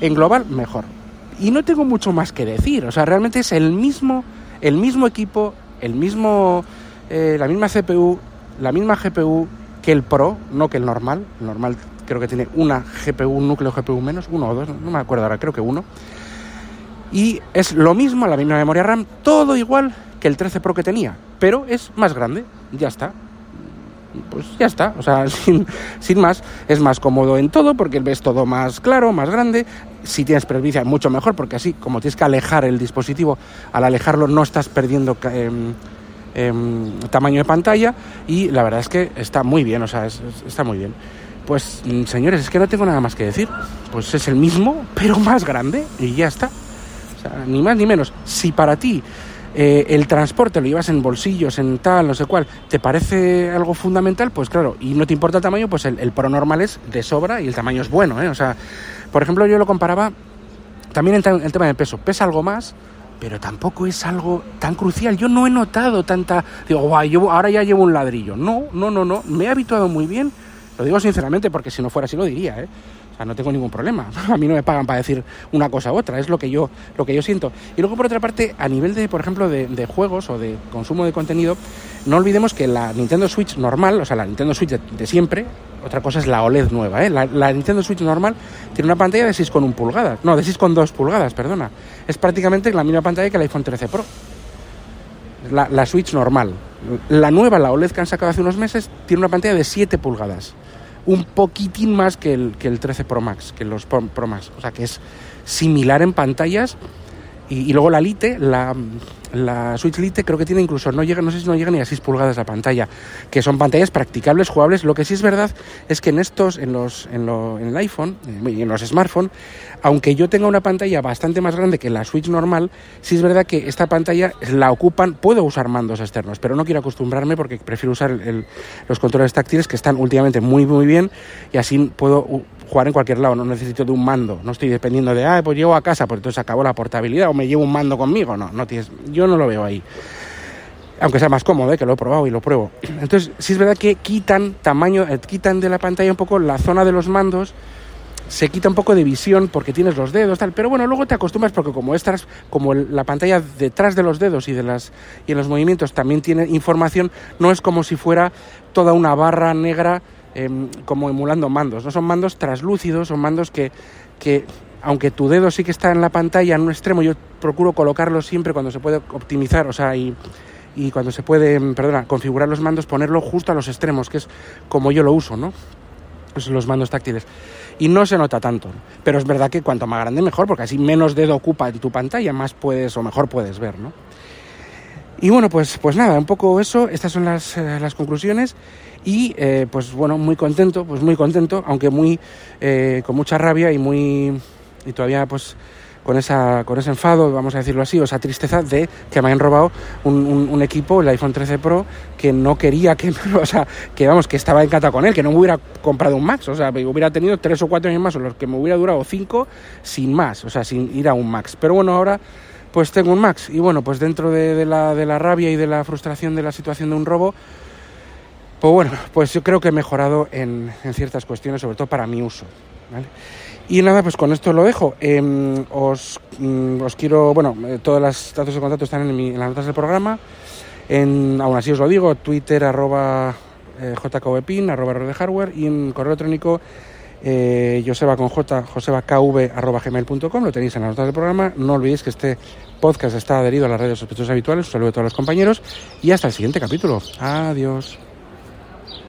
En 0.00 0.14
global, 0.14 0.46
mejor. 0.46 0.95
Y 1.38 1.50
no 1.50 1.64
tengo 1.64 1.84
mucho 1.84 2.12
más 2.12 2.32
que 2.32 2.46
decir, 2.46 2.86
o 2.86 2.92
sea, 2.92 3.04
realmente 3.04 3.40
es 3.40 3.52
el 3.52 3.72
mismo, 3.72 4.24
el 4.60 4.76
mismo 4.76 5.06
equipo, 5.06 5.54
el 5.80 5.94
mismo, 5.94 6.64
eh, 7.10 7.36
la 7.38 7.46
misma 7.46 7.68
CPU, 7.68 8.18
la 8.60 8.72
misma 8.72 8.96
GPU 8.96 9.46
que 9.82 9.92
el 9.92 10.02
Pro, 10.02 10.36
no 10.52 10.68
que 10.68 10.78
el 10.78 10.84
normal. 10.84 11.24
El 11.40 11.46
normal 11.46 11.76
creo 12.06 12.20
que 12.20 12.28
tiene 12.28 12.48
una 12.54 12.84
GPU, 13.04 13.28
un 13.28 13.48
núcleo 13.48 13.72
GPU 13.72 14.00
menos, 14.00 14.28
uno 14.30 14.48
o 14.48 14.54
dos, 14.54 14.68
no 14.68 14.90
me 14.90 14.98
acuerdo 14.98 15.24
ahora, 15.24 15.38
creo 15.38 15.52
que 15.52 15.60
uno. 15.60 15.84
Y 17.12 17.40
es 17.54 17.72
lo 17.72 17.94
mismo, 17.94 18.26
la 18.26 18.36
misma 18.36 18.56
memoria 18.56 18.82
RAM, 18.82 19.06
todo 19.22 19.56
igual 19.56 19.94
que 20.20 20.28
el 20.28 20.36
13 20.36 20.60
Pro 20.60 20.74
que 20.74 20.82
tenía, 20.82 21.16
pero 21.38 21.66
es 21.68 21.92
más 21.96 22.14
grande, 22.14 22.44
ya 22.72 22.88
está. 22.88 23.12
Pues 24.30 24.46
ya 24.58 24.66
está, 24.66 24.94
o 24.98 25.02
sea, 25.02 25.26
sin, 26.00 26.20
más, 26.20 26.42
es 26.68 26.80
más 26.80 27.00
cómodo 27.00 27.38
en 27.38 27.50
todo 27.50 27.74
porque 27.74 28.00
ves 28.00 28.20
todo 28.20 28.46
más 28.46 28.80
claro, 28.80 29.12
más 29.12 29.30
grande. 29.30 29.66
Si 30.02 30.24
tienes 30.24 30.46
presbicia, 30.46 30.84
mucho 30.84 31.10
mejor 31.10 31.34
porque 31.34 31.56
así, 31.56 31.72
como 31.72 32.00
tienes 32.00 32.16
que 32.16 32.24
alejar 32.24 32.64
el 32.64 32.78
dispositivo, 32.78 33.38
al 33.72 33.84
alejarlo 33.84 34.28
no 34.28 34.42
estás 34.42 34.68
perdiendo 34.68 35.16
em, 35.24 35.72
em, 36.34 37.00
tamaño 37.10 37.38
de 37.38 37.44
pantalla 37.44 37.94
y 38.28 38.50
la 38.50 38.62
verdad 38.62 38.80
es 38.80 38.88
que 38.88 39.10
está 39.16 39.42
muy 39.42 39.64
bien, 39.64 39.82
o 39.82 39.88
sea, 39.88 40.06
está 40.06 40.62
muy 40.64 40.78
bien. 40.78 40.94
Pues 41.46 41.82
mm, 41.84 42.04
señores, 42.04 42.40
es 42.40 42.50
que 42.50 42.58
no 42.58 42.68
tengo 42.68 42.84
nada 42.84 43.00
más 43.00 43.14
que 43.14 43.24
decir. 43.24 43.48
Pues 43.92 44.12
es 44.14 44.28
el 44.28 44.34
mismo, 44.34 44.84
pero 44.94 45.18
más 45.18 45.44
grande 45.44 45.86
y 45.98 46.12
ya 46.12 46.28
está. 46.28 46.46
O 46.46 47.22
sea, 47.22 47.44
ni 47.46 47.62
más 47.62 47.76
ni 47.76 47.86
menos. 47.86 48.12
Si 48.24 48.52
para 48.52 48.76
ti 48.76 49.02
eh, 49.58 49.86
el 49.88 50.06
transporte 50.06 50.60
lo 50.60 50.66
llevas 50.66 50.90
en 50.90 51.00
bolsillos, 51.02 51.58
en 51.58 51.78
tal, 51.78 52.06
no 52.06 52.14
sé 52.14 52.26
cuál, 52.26 52.46
te 52.68 52.78
parece 52.78 53.50
algo 53.50 53.72
fundamental, 53.72 54.30
pues 54.30 54.50
claro, 54.50 54.76
y 54.80 54.90
no 54.90 55.06
te 55.06 55.14
importa 55.14 55.38
el 55.38 55.42
tamaño, 55.42 55.66
pues 55.66 55.86
el, 55.86 56.12
Pro 56.12 56.28
normal 56.28 56.60
es 56.60 56.78
de 56.92 57.02
sobra 57.02 57.40
y 57.40 57.48
el 57.48 57.54
tamaño 57.54 57.80
es 57.80 57.90
bueno, 57.90 58.22
¿eh? 58.22 58.28
O 58.28 58.34
sea, 58.34 58.54
por 59.10 59.22
ejemplo, 59.22 59.46
yo 59.46 59.56
lo 59.56 59.64
comparaba 59.64 60.12
también 60.92 61.22
en 61.24 61.42
el 61.42 61.52
tema 61.52 61.66
de 61.66 61.74
peso. 61.74 61.96
Pesa 61.96 62.24
algo 62.24 62.42
más, 62.42 62.74
pero 63.18 63.40
tampoco 63.40 63.86
es 63.86 64.04
algo 64.04 64.44
tan 64.58 64.74
crucial. 64.74 65.16
Yo 65.16 65.28
no 65.28 65.46
he 65.46 65.50
notado 65.50 66.02
tanta. 66.04 66.44
Digo, 66.68 66.80
guau, 66.82 67.30
ahora 67.30 67.50
ya 67.50 67.62
llevo 67.62 67.82
un 67.82 67.92
ladrillo. 67.92 68.36
No, 68.36 68.64
no, 68.72 68.90
no, 68.90 69.04
no. 69.04 69.22
Me 69.26 69.44
he 69.44 69.48
habituado 69.48 69.88
muy 69.88 70.06
bien 70.06 70.32
lo 70.78 70.84
digo 70.84 71.00
sinceramente 71.00 71.50
porque 71.50 71.70
si 71.70 71.82
no 71.82 71.90
fuera 71.90 72.04
así 72.04 72.16
lo 72.16 72.24
diría, 72.24 72.60
¿eh? 72.60 72.68
No 73.24 73.34
tengo 73.34 73.50
ningún 73.50 73.70
problema. 73.70 74.06
A 74.28 74.36
mí 74.36 74.46
no 74.46 74.54
me 74.54 74.62
pagan 74.62 74.86
para 74.86 74.98
decir 74.98 75.22
una 75.52 75.68
cosa 75.68 75.92
u 75.92 75.96
otra, 75.96 76.18
es 76.18 76.28
lo 76.28 76.38
que 76.38 76.50
yo, 76.50 76.68
lo 76.96 77.06
que 77.06 77.14
yo 77.14 77.22
siento. 77.22 77.52
Y 77.76 77.80
luego, 77.80 77.96
por 77.96 78.06
otra 78.06 78.20
parte, 78.20 78.54
a 78.58 78.68
nivel 78.68 78.94
de, 78.94 79.08
por 79.08 79.20
ejemplo, 79.20 79.48
de, 79.48 79.86
juegos 79.86 80.28
o 80.30 80.38
de 80.38 80.56
consumo 80.70 81.04
de 81.04 81.12
contenido, 81.12 81.56
no 82.06 82.16
olvidemos 82.16 82.52
que 82.52 82.66
la 82.66 82.92
Nintendo 82.92 83.28
Switch 83.28 83.56
normal, 83.56 84.00
o 84.00 84.04
sea, 84.04 84.16
la 84.16 84.26
Nintendo 84.26 84.54
Switch 84.54 84.70
de, 84.70 85.06
siempre, 85.06 85.46
otra 85.84 86.00
cosa 86.00 86.18
es 86.18 86.26
la 86.26 86.42
OLED 86.42 86.70
nueva, 86.70 87.04
¿eh? 87.04 87.10
La, 87.10 87.52
Nintendo 87.52 87.82
Switch 87.82 88.00
normal 88.00 88.34
tiene 88.74 88.86
una 88.86 88.96
pantalla 88.96 89.26
de 89.26 89.32
6,1 89.32 89.72
pulgadas, 89.74 90.18
no, 90.24 90.36
de 90.36 90.42
6,2 90.42 90.90
pulgadas, 90.92 91.32
perdona. 91.34 91.70
Es 92.06 92.18
prácticamente 92.18 92.72
la 92.72 92.84
misma 92.84 93.02
pantalla 93.02 93.30
que 93.30 93.36
el 93.36 93.42
iPhone 93.42 93.64
13 93.64 93.88
Pro. 93.88 94.04
La, 95.50 95.68
la 95.70 95.86
Switch 95.86 96.12
normal. 96.12 96.52
La 97.08 97.30
nueva, 97.30 97.58
la 97.58 97.70
OLED 97.70 97.92
que 97.92 98.00
han 98.00 98.06
sacado 98.06 98.30
hace 98.30 98.40
unos 98.40 98.56
meses, 98.56 98.90
tiene 99.06 99.20
una 99.20 99.28
pantalla 99.28 99.54
de 99.54 99.64
7 99.64 99.98
pulgadas 99.98 100.54
un 101.06 101.24
poquitín 101.24 101.94
más 101.94 102.16
que 102.16 102.34
el, 102.34 102.56
que 102.58 102.68
el 102.68 102.80
13 102.80 103.04
Pro 103.04 103.20
Max, 103.20 103.54
que 103.56 103.64
los 103.64 103.86
Pro 103.86 104.26
Max. 104.26 104.50
O 104.58 104.60
sea 104.60 104.72
que 104.72 104.84
es 104.84 105.00
similar 105.44 106.02
en 106.02 106.12
pantallas. 106.12 106.76
Y, 107.48 107.72
luego 107.72 107.90
la 107.90 108.00
Lite, 108.00 108.38
la, 108.40 108.74
la 109.32 109.78
Switch 109.78 109.98
Lite 109.98 110.24
creo 110.24 110.36
que 110.36 110.44
tiene 110.44 110.62
incluso, 110.62 110.90
no 110.90 111.04
llega, 111.04 111.22
no 111.22 111.30
sé 111.30 111.40
si 111.40 111.46
no 111.46 111.54
llega 111.54 111.70
ni 111.70 111.80
a 111.80 111.84
6 111.84 112.00
pulgadas 112.00 112.36
la 112.36 112.44
pantalla, 112.44 112.88
que 113.30 113.40
son 113.40 113.56
pantallas 113.56 113.90
practicables, 113.90 114.48
jugables. 114.48 114.82
Lo 114.82 114.94
que 114.94 115.04
sí 115.04 115.14
es 115.14 115.22
verdad 115.22 115.50
es 115.88 116.00
que 116.00 116.10
en 116.10 116.18
estos, 116.18 116.58
en, 116.58 116.72
los, 116.72 117.08
en, 117.12 117.26
lo, 117.26 117.58
en 117.58 117.68
el 117.68 117.76
iPhone 117.76 118.16
eh, 118.26 118.50
y 118.50 118.62
en 118.62 118.68
los 118.68 118.80
smartphones, 118.82 119.30
aunque 119.82 120.16
yo 120.16 120.28
tenga 120.28 120.48
una 120.48 120.60
pantalla 120.60 121.00
bastante 121.00 121.40
más 121.40 121.54
grande 121.54 121.78
que 121.78 121.88
la 121.88 122.04
Switch 122.04 122.28
normal, 122.28 122.70
sí 123.00 123.14
es 123.14 123.22
verdad 123.22 123.46
que 123.46 123.68
esta 123.68 123.86
pantalla 123.86 124.32
la 124.50 124.72
ocupan, 124.72 125.14
puedo 125.14 125.44
usar 125.44 125.68
mandos 125.68 126.00
externos, 126.00 126.40
pero 126.40 126.56
no 126.56 126.64
quiero 126.64 126.80
acostumbrarme 126.80 127.36
porque 127.36 127.58
prefiero 127.58 127.92
usar 127.92 128.18
los 128.88 128.98
controles 128.98 129.32
táctiles 129.32 129.68
que 129.68 129.76
están 129.76 129.96
últimamente 129.96 130.40
muy 130.40 130.66
muy 130.66 130.86
bien 130.86 131.10
y 131.52 131.58
así 131.58 131.92
puedo 131.94 132.42
jugar 132.68 132.86
en 132.86 132.92
cualquier 132.92 133.18
lado, 133.18 133.34
no 133.34 133.44
necesito 133.44 133.84
de 133.84 133.92
un 133.92 134.04
mando, 134.04 134.40
no 134.42 134.52
estoy 134.52 134.68
dependiendo 134.68 135.14
de, 135.14 135.24
ah, 135.24 135.40
pues 135.42 135.56
llego 135.56 135.74
a 135.74 135.82
casa, 135.82 136.06
pues 136.06 136.18
entonces 136.18 136.38
acabó 136.38 136.62
la 136.62 136.74
portabilidad 136.74 137.28
o 137.28 137.34
me 137.34 137.46
llevo 137.46 137.62
un 137.62 137.72
mando 137.72 137.96
conmigo, 137.96 138.36
no, 138.36 138.50
no 138.50 138.66
tienes, 138.66 138.90
yo 139.10 139.26
no 139.26 139.36
lo 139.36 139.46
veo 139.46 139.64
ahí. 139.64 139.82
Aunque 140.98 141.18
sea 141.18 141.28
más 141.28 141.44
cómodo, 141.44 141.72
¿eh? 141.72 141.78
que 141.78 141.84
lo 141.84 141.92
he 141.92 141.96
probado 141.96 142.26
y 142.26 142.30
lo 142.30 142.40
pruebo. 142.40 142.70
Entonces, 142.82 143.30
sí 143.38 143.52
es 143.52 143.58
verdad 143.58 143.76
que 143.76 143.96
quitan 143.96 144.54
tamaño, 144.62 145.06
eh, 145.08 145.18
quitan 145.18 145.60
de 145.60 145.68
la 145.68 145.78
pantalla 145.78 146.10
un 146.10 146.16
poco 146.16 146.38
la 146.38 146.56
zona 146.56 146.86
de 146.86 146.92
los 146.92 147.06
mandos 147.06 147.54
se 148.28 148.48
quita 148.48 148.68
un 148.68 148.74
poco 148.74 148.94
de 148.94 149.04
visión 149.04 149.48
porque 149.48 149.72
tienes 149.72 149.96
los 149.96 150.12
dedos, 150.12 150.38
tal, 150.38 150.52
pero 150.52 150.68
bueno, 150.68 150.86
luego 150.86 151.06
te 151.06 151.14
acostumbras 151.14 151.52
porque 151.52 151.72
como 151.72 151.94
estás, 151.94 152.26
como 152.50 152.74
la 152.74 153.04
pantalla 153.04 153.40
detrás 153.40 153.94
de 153.94 154.02
los 154.02 154.18
dedos 154.18 154.48
y 154.48 154.52
de 154.52 154.62
las 154.62 154.92
y 155.26 155.32
en 155.32 155.38
los 155.38 155.48
movimientos 155.48 155.92
también 155.92 156.22
tiene 156.22 156.46
información, 156.46 157.10
no 157.38 157.50
es 157.50 157.60
como 157.60 157.84
si 157.84 157.96
fuera 157.96 158.32
toda 158.72 158.92
una 158.92 159.14
barra 159.14 159.54
negra 159.54 160.02
em, 160.36 160.68
como 160.84 161.08
emulando 161.08 161.48
mandos, 161.48 161.84
no 161.84 161.90
son 161.90 162.04
mandos 162.04 162.36
translúcidos, 162.36 163.08
son 163.08 163.20
mandos 163.20 163.50
que, 163.50 163.72
que 164.18 164.44
aunque 164.82 165.10
tu 165.10 165.28
dedo 165.28 165.50
sí 165.50 165.64
que 165.64 165.70
está 165.70 165.90
en 165.90 166.00
la 166.00 166.10
pantalla 166.10 166.54
en 166.54 166.60
un 166.60 166.70
extremo, 166.70 167.02
yo 167.02 167.14
procuro 167.40 167.72
colocarlo 167.72 168.22
siempre 168.22 168.52
cuando 168.52 168.70
se 168.70 168.78
puede 168.78 168.98
optimizar, 169.12 169.66
o 169.66 169.72
sea, 169.72 169.96
y, 169.96 170.14
y 170.76 170.90
cuando 170.90 171.10
se 171.10 171.22
puede, 171.22 171.54
em, 171.54 171.74
perdona, 171.74 172.04
configurar 172.04 172.48
los 172.48 172.60
mandos, 172.60 172.86
ponerlo 172.86 173.20
justo 173.20 173.52
a 173.52 173.54
los 173.54 173.68
extremos, 173.68 174.10
que 174.10 174.18
es 174.18 174.28
como 174.68 174.92
yo 174.92 175.02
lo 175.02 175.12
uso, 175.12 175.36
¿no? 175.36 175.52
Pues 176.34 176.48
los 176.48 176.66
mandos 176.66 176.90
táctiles 176.90 177.26
y 177.78 177.88
no 177.88 178.06
se 178.06 178.18
nota 178.18 178.40
tanto. 178.40 178.68
Pero 179.04 179.18
es 179.18 179.24
verdad 179.24 179.50
que 179.50 179.62
cuanto 179.62 179.86
más 179.86 180.00
grande 180.00 180.22
mejor, 180.22 180.46
porque 180.46 180.64
así 180.64 180.78
menos 180.78 181.14
dedo 181.14 181.34
ocupa 181.34 181.70
tu 181.72 181.90
pantalla, 181.90 182.32
más 182.32 182.54
puedes 182.54 182.96
o 182.96 183.02
mejor 183.02 183.28
puedes 183.28 183.58
ver, 183.58 183.78
¿no? 183.78 183.92
Y 185.20 185.30
bueno, 185.30 185.48
pues, 185.48 185.78
pues 185.78 185.96
nada, 185.96 186.18
un 186.18 186.26
poco 186.26 186.60
eso, 186.60 186.88
estas 186.88 187.12
son 187.12 187.24
las, 187.24 187.56
eh, 187.56 187.78
las 187.80 187.94
conclusiones 187.94 188.54
y 189.04 189.34
eh, 189.38 189.66
pues 189.70 189.92
bueno, 189.92 190.18
muy 190.18 190.36
contento, 190.36 190.84
pues 190.84 191.00
muy 191.00 191.16
contento, 191.16 191.64
aunque 191.66 191.88
muy 191.88 192.18
eh, 192.60 193.02
con 193.06 193.16
mucha 193.16 193.38
rabia 193.38 193.72
y 193.72 193.78
muy 193.78 194.38
y 194.84 194.92
todavía 194.92 195.24
pues 195.26 195.56
con, 196.04 196.16
esa, 196.16 196.64
con 196.64 196.78
ese 196.78 196.90
enfado, 196.90 197.32
vamos 197.32 197.54
a 197.54 197.58
decirlo 197.58 197.82
así, 197.82 197.98
o 197.98 198.04
esa 198.04 198.18
tristeza 198.18 198.62
de 198.62 198.88
que 199.10 199.20
me 199.20 199.28
hayan 199.28 199.40
robado 199.40 199.72
un, 200.04 200.62
equipo, 200.62 201.00
el 201.00 201.08
iPhone 201.08 201.32
13 201.32 201.58
Pro, 201.58 201.84
que 202.16 202.32
no 202.32 202.56
quería 202.56 202.94
que, 202.94 203.12
o 203.40 203.44
sea, 203.44 203.66
que 203.94 204.06
vamos, 204.06 204.28
que 204.28 204.36
estaba 204.36 204.62
encantado 204.62 204.92
con 204.92 205.04
él, 205.04 205.12
que 205.12 205.22
no 205.22 205.32
me 205.32 205.38
hubiera 205.38 205.58
comprado 205.82 206.14
un 206.14 206.24
Max, 206.24 206.48
o 206.48 206.54
sea, 206.54 206.70
me 206.70 206.86
hubiera 206.86 207.10
tenido 207.10 207.36
tres 207.38 207.60
o 207.62 207.66
cuatro 207.66 207.90
años 207.90 208.02
más, 208.02 208.14
o 208.14 208.20
los 208.20 208.34
que 208.34 208.46
me 208.46 208.56
hubiera 208.56 208.76
durado 208.76 209.02
cinco, 209.02 209.48
sin 209.82 210.12
más, 210.12 210.44
o 210.44 210.50
sea, 210.50 210.62
sin 210.62 210.96
ir 210.96 211.08
a 211.08 211.14
un 211.14 211.28
Max. 211.28 211.56
Pero 211.58 211.74
bueno, 211.74 211.92
ahora 211.92 212.20
pues 212.76 212.92
tengo 212.92 213.10
un 213.10 213.18
Max, 213.18 213.48
y 213.48 213.58
bueno, 213.58 213.80
pues 213.80 213.98
dentro 213.98 214.30
de, 214.30 214.66
la, 214.66 214.94
de 214.94 215.06
la 215.06 215.18
rabia 215.18 215.50
y 215.50 215.56
de 215.56 215.66
la 215.66 215.82
frustración 215.82 216.34
de 216.34 216.42
la 216.42 216.52
situación 216.52 216.90
de 216.90 216.96
un 216.96 217.06
robo, 217.06 217.32
pues 218.60 218.70
bueno, 218.70 218.90
pues 219.14 219.32
yo 219.32 219.42
creo 219.42 219.60
que 219.60 219.68
he 219.68 219.72
mejorado 219.72 220.28
en, 220.30 220.70
en 220.84 220.92
ciertas 220.92 221.24
cuestiones, 221.24 221.62
sobre 221.62 221.74
todo 221.74 221.86
para 221.86 222.06
mi 222.06 222.20
uso. 222.20 222.44
Y 223.70 223.80
nada, 223.80 224.02
pues 224.02 224.18
con 224.18 224.30
esto 224.30 224.52
lo 224.52 224.62
dejo. 224.62 224.94
Em, 225.00 225.64
os, 225.70 226.20
mm, 226.38 226.82
os, 226.82 226.96
quiero, 226.96 227.32
bueno, 227.32 227.56
eh, 227.66 227.78
todos 227.82 228.02
los 228.02 228.34
datos 228.36 228.54
de 228.54 228.60
contacto 228.60 228.84
están 228.84 229.08
en, 229.08 229.38
las 229.38 229.48
notas 229.48 229.64
del 229.64 229.74
programa. 229.74 230.18
En, 230.86 231.40
aún 231.40 231.56
así 231.56 231.72
os 231.72 231.78
lo 231.78 231.88
digo, 231.88 232.14
Twitter 232.16 232.62
arroba 232.62 233.34
eh, 233.80 233.94
jkvpin, 233.96 234.68
arroba 234.68 234.92
de 234.92 235.14
hardware 235.14 235.52
y 235.56 235.64
en 235.64 235.92
correo 235.92 236.12
electrónico 236.12 236.60
eh, 237.22 237.82
joseba 237.86 238.16
con 238.16 238.28
j, 238.28 238.62
josebakv 238.62 239.50
arroba 239.54 239.80
gmail.com, 239.80 240.44
lo 240.44 240.52
tenéis 240.52 240.76
en 240.76 240.82
las 240.82 240.90
notas 240.90 241.06
del 241.06 241.14
programa. 241.14 241.52
No 241.56 241.74
olvidéis 241.74 242.02
que 242.02 242.10
este 242.10 242.38
podcast 242.80 243.16
está 243.16 243.38
adherido 243.38 243.66
a 243.66 243.68
las 243.68 243.80
redes 243.80 243.98
sospechosos 243.98 244.30
habituales. 244.30 244.66
Un 244.66 244.72
saludo 244.72 244.88
a 244.90 244.92
todos 244.92 245.04
los 245.04 245.14
compañeros 245.14 245.62
y 246.02 246.10
hasta 246.10 246.28
el 246.28 246.32
siguiente 246.32 246.60
capítulo. 246.60 247.02
Adiós. 247.20 248.05